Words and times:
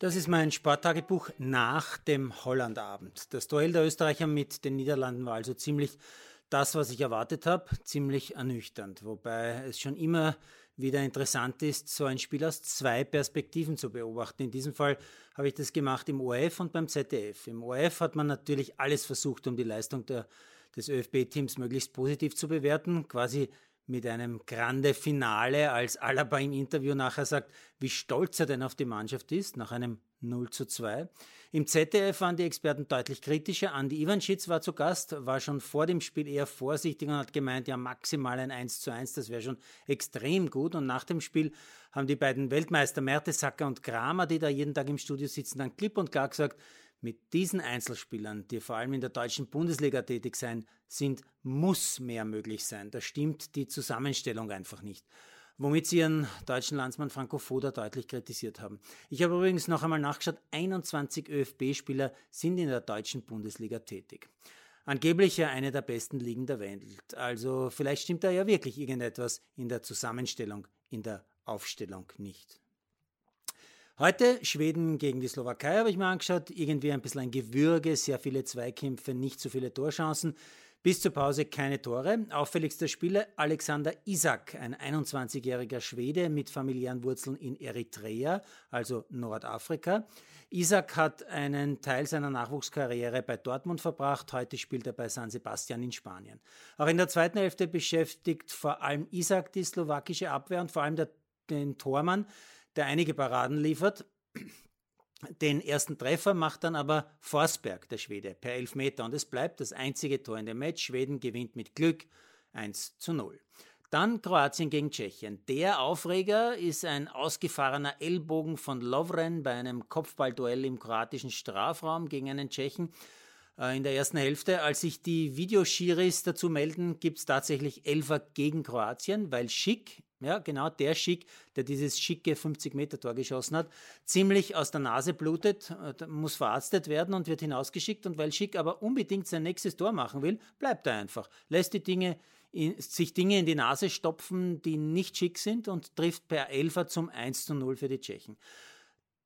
Das 0.00 0.16
ist 0.16 0.28
mein 0.28 0.50
Sporttagebuch 0.50 1.28
nach 1.36 1.98
dem 1.98 2.46
Hollandabend. 2.46 3.34
Das 3.34 3.48
Duell 3.48 3.70
der 3.70 3.84
Österreicher 3.84 4.26
mit 4.26 4.64
den 4.64 4.76
Niederlanden 4.76 5.26
war 5.26 5.34
also 5.34 5.52
ziemlich 5.52 5.98
das, 6.48 6.74
was 6.74 6.90
ich 6.90 7.02
erwartet 7.02 7.44
habe, 7.44 7.66
ziemlich 7.84 8.34
ernüchternd. 8.34 9.04
Wobei 9.04 9.62
es 9.68 9.78
schon 9.78 9.96
immer 9.96 10.38
wieder 10.74 11.02
interessant 11.02 11.62
ist, 11.62 11.94
so 11.94 12.06
ein 12.06 12.16
Spiel 12.16 12.46
aus 12.46 12.62
zwei 12.62 13.04
Perspektiven 13.04 13.76
zu 13.76 13.90
beobachten. 13.90 14.44
In 14.44 14.50
diesem 14.50 14.72
Fall 14.72 14.96
habe 15.34 15.48
ich 15.48 15.54
das 15.54 15.70
gemacht 15.70 16.08
im 16.08 16.22
ORF 16.22 16.60
und 16.60 16.72
beim 16.72 16.88
ZDF. 16.88 17.46
Im 17.48 17.62
ORF 17.62 18.00
hat 18.00 18.16
man 18.16 18.26
natürlich 18.26 18.80
alles 18.80 19.04
versucht, 19.04 19.46
um 19.48 19.54
die 19.54 19.64
Leistung 19.64 20.06
der, 20.06 20.26
des 20.74 20.88
ÖFB-Teams 20.88 21.58
möglichst 21.58 21.92
positiv 21.92 22.34
zu 22.34 22.48
bewerten, 22.48 23.06
quasi 23.06 23.50
mit 23.90 24.06
einem 24.06 24.40
Grande 24.46 24.94
Finale, 24.94 25.72
als 25.72 25.96
Alaba 25.96 26.38
im 26.38 26.52
Interview 26.52 26.94
nachher 26.94 27.26
sagt, 27.26 27.52
wie 27.78 27.90
stolz 27.90 28.40
er 28.40 28.46
denn 28.46 28.62
auf 28.62 28.74
die 28.74 28.84
Mannschaft 28.84 29.32
ist, 29.32 29.56
nach 29.56 29.72
einem 29.72 29.98
0 30.20 30.50
zu 30.50 30.64
2. 30.64 31.08
Im 31.52 31.66
ZDF 31.66 32.20
waren 32.20 32.36
die 32.36 32.44
Experten 32.44 32.86
deutlich 32.86 33.20
kritischer. 33.22 33.74
Andi 33.74 34.00
Ivanschitz 34.00 34.46
war 34.48 34.60
zu 34.60 34.72
Gast, 34.72 35.16
war 35.26 35.40
schon 35.40 35.60
vor 35.60 35.86
dem 35.86 36.00
Spiel 36.00 36.28
eher 36.28 36.46
vorsichtig 36.46 37.08
und 37.08 37.16
hat 37.16 37.32
gemeint, 37.32 37.66
ja 37.66 37.76
maximal 37.76 38.38
ein 38.38 38.52
1 38.52 38.80
zu 38.80 38.92
1, 38.92 39.14
das 39.14 39.30
wäre 39.30 39.42
schon 39.42 39.58
extrem 39.86 40.48
gut. 40.48 40.76
Und 40.76 40.86
nach 40.86 41.02
dem 41.02 41.20
Spiel 41.20 41.52
haben 41.90 42.06
die 42.06 42.14
beiden 42.14 42.52
Weltmeister 42.52 43.00
Mertesacker 43.00 43.66
und 43.66 43.82
Kramer, 43.82 44.26
die 44.26 44.38
da 44.38 44.48
jeden 44.48 44.74
Tag 44.74 44.88
im 44.88 44.98
Studio 44.98 45.26
sitzen, 45.26 45.58
dann 45.58 45.76
klipp 45.76 45.98
und 45.98 46.12
klar 46.12 46.28
gesagt, 46.28 46.56
mit 47.00 47.32
diesen 47.32 47.60
Einzelspielern, 47.60 48.46
die 48.48 48.60
vor 48.60 48.76
allem 48.76 48.92
in 48.92 49.00
der 49.00 49.10
deutschen 49.10 49.46
Bundesliga 49.46 50.02
tätig 50.02 50.36
sein, 50.36 50.66
sind, 50.86 51.22
muss 51.42 52.00
mehr 52.00 52.24
möglich 52.24 52.64
sein. 52.64 52.90
Da 52.90 53.00
stimmt 53.00 53.54
die 53.56 53.66
Zusammenstellung 53.66 54.50
einfach 54.50 54.82
nicht. 54.82 55.06
Womit 55.56 55.86
sie 55.86 55.98
ihren 55.98 56.26
deutschen 56.46 56.78
Landsmann 56.78 57.10
Franco 57.10 57.38
Foda 57.38 57.70
deutlich 57.70 58.08
kritisiert 58.08 58.60
haben. 58.60 58.80
Ich 59.10 59.22
habe 59.22 59.34
übrigens 59.34 59.68
noch 59.68 59.82
einmal 59.82 59.98
nachgeschaut, 59.98 60.40
21 60.50 61.28
ÖFB-Spieler 61.28 62.14
sind 62.30 62.58
in 62.58 62.68
der 62.68 62.80
deutschen 62.80 63.22
Bundesliga 63.22 63.78
tätig. 63.80 64.28
Angeblich 64.86 65.36
ja 65.36 65.50
eine 65.50 65.70
der 65.70 65.82
besten 65.82 66.18
Ligen 66.18 66.46
der 66.46 66.60
Welt. 66.60 67.14
Also 67.14 67.68
vielleicht 67.70 68.02
stimmt 68.04 68.24
da 68.24 68.30
ja 68.30 68.46
wirklich 68.46 68.78
irgendetwas 68.78 69.42
in 69.54 69.68
der 69.68 69.82
Zusammenstellung, 69.82 70.66
in 70.88 71.02
der 71.02 71.26
Aufstellung 71.44 72.10
nicht. 72.16 72.60
Heute 74.00 74.42
Schweden 74.42 74.96
gegen 74.96 75.20
die 75.20 75.28
Slowakei 75.28 75.76
habe 75.76 75.90
ich 75.90 75.98
mir 75.98 76.06
angeschaut. 76.06 76.48
Irgendwie 76.48 76.90
ein 76.90 77.02
bisschen 77.02 77.20
ein 77.20 77.30
Gewürge, 77.30 77.96
sehr 77.96 78.18
viele 78.18 78.44
Zweikämpfe, 78.44 79.12
nicht 79.12 79.38
so 79.38 79.50
viele 79.50 79.74
Torchancen. 79.74 80.34
Bis 80.82 81.02
zur 81.02 81.10
Pause 81.10 81.44
keine 81.44 81.82
Tore. 81.82 82.24
Auffälligster 82.30 82.88
Spieler 82.88 83.26
Alexander 83.36 83.92
Isak, 84.06 84.54
ein 84.54 84.74
21-jähriger 84.74 85.82
Schwede 85.82 86.30
mit 86.30 86.48
familiären 86.48 87.04
Wurzeln 87.04 87.36
in 87.36 87.60
Eritrea, 87.60 88.40
also 88.70 89.04
Nordafrika. 89.10 90.08
Isak 90.48 90.96
hat 90.96 91.22
einen 91.24 91.82
Teil 91.82 92.06
seiner 92.06 92.30
Nachwuchskarriere 92.30 93.22
bei 93.22 93.36
Dortmund 93.36 93.82
verbracht. 93.82 94.32
Heute 94.32 94.56
spielt 94.56 94.86
er 94.86 94.94
bei 94.94 95.10
San 95.10 95.28
Sebastian 95.28 95.82
in 95.82 95.92
Spanien. 95.92 96.40
Auch 96.78 96.88
in 96.88 96.96
der 96.96 97.08
zweiten 97.08 97.36
Hälfte 97.36 97.68
beschäftigt 97.68 98.50
vor 98.50 98.80
allem 98.80 99.08
Isak 99.10 99.52
die 99.52 99.62
slowakische 99.62 100.30
Abwehr 100.30 100.62
und 100.62 100.72
vor 100.72 100.84
allem 100.84 100.96
der, 100.96 101.10
den 101.50 101.76
Tormann 101.76 102.24
der 102.76 102.86
einige 102.86 103.14
Paraden 103.14 103.58
liefert. 103.58 104.04
Den 105.42 105.60
ersten 105.60 105.98
Treffer 105.98 106.32
macht 106.32 106.64
dann 106.64 106.74
aber 106.74 107.10
Forsberg, 107.20 107.88
der 107.88 107.98
Schwede, 107.98 108.34
per 108.34 108.54
Elfmeter. 108.54 109.04
Und 109.04 109.12
es 109.12 109.26
bleibt 109.26 109.60
das 109.60 109.72
einzige 109.72 110.22
Tor 110.22 110.38
in 110.38 110.46
dem 110.46 110.58
Match. 110.58 110.82
Schweden 110.82 111.20
gewinnt 111.20 111.56
mit 111.56 111.74
Glück 111.74 112.06
1 112.52 112.98
zu 112.98 113.12
0. 113.12 113.38
Dann 113.90 114.22
Kroatien 114.22 114.70
gegen 114.70 114.90
Tschechien. 114.90 115.44
Der 115.46 115.80
Aufreger 115.80 116.56
ist 116.56 116.84
ein 116.84 117.08
ausgefahrener 117.08 118.00
Ellbogen 118.00 118.56
von 118.56 118.80
Lovren 118.80 119.42
bei 119.42 119.50
einem 119.50 119.88
Kopfballduell 119.88 120.64
im 120.64 120.78
kroatischen 120.78 121.30
Strafraum 121.30 122.08
gegen 122.08 122.30
einen 122.30 122.50
Tschechen 122.50 122.92
äh, 123.58 123.76
in 123.76 123.82
der 123.82 123.94
ersten 123.94 124.16
Hälfte. 124.16 124.62
Als 124.62 124.82
sich 124.82 125.02
die 125.02 125.36
Videoschiris 125.36 126.22
dazu 126.22 126.48
melden, 126.48 127.00
gibt 127.00 127.18
es 127.18 127.24
tatsächlich 127.24 127.84
Elfer 127.84 128.20
gegen 128.20 128.62
Kroatien, 128.62 129.32
weil 129.32 129.48
Schick 129.48 130.04
ja, 130.20 130.38
genau 130.38 130.68
der 130.68 130.94
Schick, 130.94 131.26
der 131.56 131.64
dieses 131.64 131.98
schicke 131.98 132.34
50-Meter-Tor 132.34 133.14
geschossen 133.14 133.56
hat, 133.56 133.70
ziemlich 134.04 134.54
aus 134.54 134.70
der 134.70 134.80
Nase 134.80 135.14
blutet, 135.14 135.70
äh, 135.70 136.06
muss 136.06 136.36
verarztet 136.36 136.88
werden 136.88 137.14
und 137.14 137.26
wird 137.26 137.40
hinausgeschickt. 137.40 138.06
Und 138.06 138.18
weil 138.18 138.32
Schick 138.32 138.56
aber 138.56 138.82
unbedingt 138.82 139.26
sein 139.26 139.42
nächstes 139.42 139.76
Tor 139.76 139.92
machen 139.92 140.22
will, 140.22 140.38
bleibt 140.58 140.86
er 140.86 140.94
einfach. 140.94 141.28
Lässt 141.48 141.72
die 141.72 141.82
Dinge 141.82 142.18
in, 142.52 142.80
sich 142.80 143.14
Dinge 143.14 143.38
in 143.38 143.46
die 143.46 143.54
Nase 143.54 143.90
stopfen, 143.90 144.60
die 144.62 144.76
nicht 144.76 145.16
schick 145.16 145.38
sind 145.38 145.68
und 145.68 145.96
trifft 145.96 146.28
per 146.28 146.50
Elfer 146.50 146.86
zum 146.86 147.08
1 147.08 147.46
zu 147.46 147.54
0 147.54 147.76
für 147.76 147.88
die 147.88 148.00
Tschechen. 148.00 148.36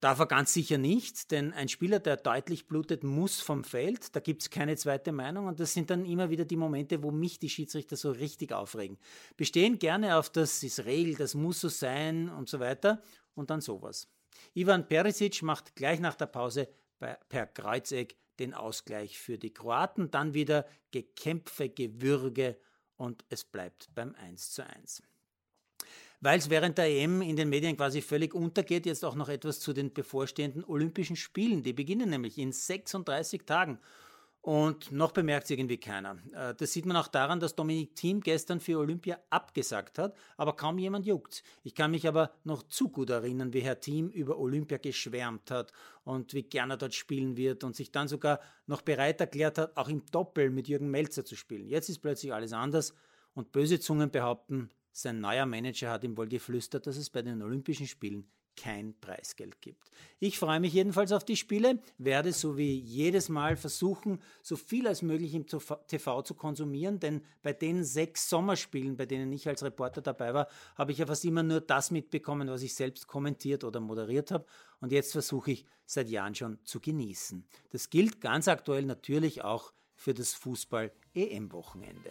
Darf 0.00 0.20
er 0.20 0.26
ganz 0.26 0.52
sicher 0.52 0.78
nicht, 0.78 1.32
denn 1.32 1.52
ein 1.52 1.68
Spieler, 1.68 1.98
der 1.98 2.16
deutlich 2.16 2.68
blutet, 2.68 3.02
muss 3.02 3.40
vom 3.40 3.64
Feld. 3.64 4.14
Da 4.14 4.20
gibt 4.20 4.42
es 4.42 4.50
keine 4.50 4.76
zweite 4.76 5.10
Meinung 5.10 5.46
und 5.46 5.58
das 5.58 5.74
sind 5.74 5.90
dann 5.90 6.04
immer 6.04 6.30
wieder 6.30 6.44
die 6.44 6.56
Momente, 6.56 7.02
wo 7.02 7.10
mich 7.10 7.40
die 7.40 7.50
Schiedsrichter 7.50 7.96
so 7.96 8.12
richtig 8.12 8.52
aufregen. 8.52 8.96
Bestehen 9.36 9.80
gerne 9.80 10.16
auf 10.16 10.30
das 10.30 10.62
ist 10.62 10.84
Regel, 10.84 11.16
das 11.16 11.34
muss 11.34 11.60
so 11.60 11.68
sein 11.68 12.28
und 12.28 12.48
so 12.48 12.60
weiter 12.60 13.02
und 13.34 13.50
dann 13.50 13.60
sowas. 13.60 14.08
Ivan 14.54 14.86
Perisic 14.86 15.42
macht 15.42 15.74
gleich 15.74 15.98
nach 15.98 16.14
der 16.14 16.26
Pause 16.26 16.68
per 17.28 17.46
Kreuzeck 17.46 18.16
den 18.38 18.54
Ausgleich 18.54 19.18
für 19.18 19.36
die 19.36 19.52
Kroaten, 19.52 20.12
dann 20.12 20.32
wieder 20.32 20.64
Gekämpfe, 20.92 21.70
Gewürge 21.70 22.56
und 22.96 23.24
es 23.30 23.44
bleibt 23.44 23.88
beim 23.96 24.14
1 24.14 24.52
zu 24.52 24.64
1 24.64 25.02
weil 26.20 26.38
es 26.38 26.50
während 26.50 26.78
der 26.78 26.86
EM 26.86 27.22
in 27.22 27.36
den 27.36 27.48
Medien 27.48 27.76
quasi 27.76 28.02
völlig 28.02 28.34
untergeht, 28.34 28.86
jetzt 28.86 29.04
auch 29.04 29.14
noch 29.14 29.28
etwas 29.28 29.60
zu 29.60 29.72
den 29.72 29.92
bevorstehenden 29.92 30.64
Olympischen 30.64 31.16
Spielen. 31.16 31.62
Die 31.62 31.72
beginnen 31.72 32.10
nämlich 32.10 32.38
in 32.38 32.52
36 32.52 33.42
Tagen. 33.44 33.78
Und 34.40 34.92
noch 34.92 35.12
bemerkt 35.12 35.44
es 35.44 35.50
irgendwie 35.50 35.78
keiner. 35.78 36.16
Äh, 36.32 36.54
das 36.54 36.72
sieht 36.72 36.86
man 36.86 36.96
auch 36.96 37.08
daran, 37.08 37.40
dass 37.40 37.54
Dominik 37.54 37.94
Thiem 37.96 38.20
gestern 38.20 38.60
für 38.60 38.78
Olympia 38.78 39.18
abgesagt 39.30 39.98
hat, 39.98 40.16
aber 40.36 40.54
kaum 40.54 40.78
jemand 40.78 41.06
juckt. 41.06 41.42
Ich 41.64 41.74
kann 41.74 41.90
mich 41.90 42.06
aber 42.06 42.32
noch 42.44 42.62
zu 42.62 42.88
gut 42.88 43.10
erinnern, 43.10 43.52
wie 43.52 43.60
Herr 43.60 43.80
Thiem 43.80 44.08
über 44.08 44.38
Olympia 44.38 44.78
geschwärmt 44.78 45.50
hat 45.50 45.72
und 46.04 46.34
wie 46.34 46.44
gern 46.44 46.70
er 46.70 46.76
dort 46.76 46.94
spielen 46.94 47.36
wird 47.36 47.64
und 47.64 47.76
sich 47.76 47.90
dann 47.90 48.08
sogar 48.08 48.40
noch 48.66 48.82
bereit 48.82 49.20
erklärt 49.20 49.58
hat, 49.58 49.76
auch 49.76 49.88
im 49.88 50.06
Doppel 50.06 50.50
mit 50.50 50.68
Jürgen 50.68 50.90
Melzer 50.90 51.24
zu 51.24 51.36
spielen. 51.36 51.68
Jetzt 51.68 51.88
ist 51.88 51.98
plötzlich 51.98 52.32
alles 52.32 52.52
anders 52.52 52.94
und 53.34 53.52
böse 53.52 53.80
Zungen 53.80 54.10
behaupten, 54.10 54.70
sein 55.02 55.20
neuer 55.20 55.46
Manager 55.46 55.90
hat 55.90 56.04
ihm 56.04 56.16
wohl 56.16 56.28
geflüstert, 56.28 56.86
dass 56.86 56.96
es 56.96 57.08
bei 57.08 57.22
den 57.22 57.40
Olympischen 57.40 57.86
Spielen 57.86 58.28
kein 58.56 58.98
Preisgeld 59.00 59.60
gibt. 59.60 59.88
Ich 60.18 60.40
freue 60.40 60.58
mich 60.58 60.72
jedenfalls 60.72 61.12
auf 61.12 61.24
die 61.24 61.36
Spiele, 61.36 61.78
werde 61.98 62.32
so 62.32 62.56
wie 62.56 62.74
jedes 62.74 63.28
Mal 63.28 63.56
versuchen, 63.56 64.20
so 64.42 64.56
viel 64.56 64.88
als 64.88 65.02
möglich 65.02 65.34
im 65.34 65.46
TV 65.46 66.22
zu 66.22 66.34
konsumieren, 66.34 66.98
denn 66.98 67.22
bei 67.42 67.52
den 67.52 67.84
sechs 67.84 68.28
Sommerspielen, 68.28 68.96
bei 68.96 69.06
denen 69.06 69.32
ich 69.32 69.46
als 69.46 69.62
Reporter 69.62 70.02
dabei 70.02 70.34
war, 70.34 70.48
habe 70.74 70.90
ich 70.90 70.98
ja 70.98 71.06
fast 71.06 71.24
immer 71.24 71.44
nur 71.44 71.60
das 71.60 71.92
mitbekommen, 71.92 72.48
was 72.48 72.62
ich 72.62 72.74
selbst 72.74 73.06
kommentiert 73.06 73.62
oder 73.62 73.78
moderiert 73.78 74.32
habe. 74.32 74.46
Und 74.80 74.90
jetzt 74.90 75.12
versuche 75.12 75.52
ich 75.52 75.66
seit 75.86 76.08
Jahren 76.08 76.34
schon 76.34 76.58
zu 76.64 76.80
genießen. 76.80 77.46
Das 77.70 77.90
gilt 77.90 78.20
ganz 78.20 78.48
aktuell 78.48 78.86
natürlich 78.86 79.44
auch 79.44 79.72
für 79.94 80.14
das 80.14 80.34
Fußball-EM-Wochenende. 80.34 82.10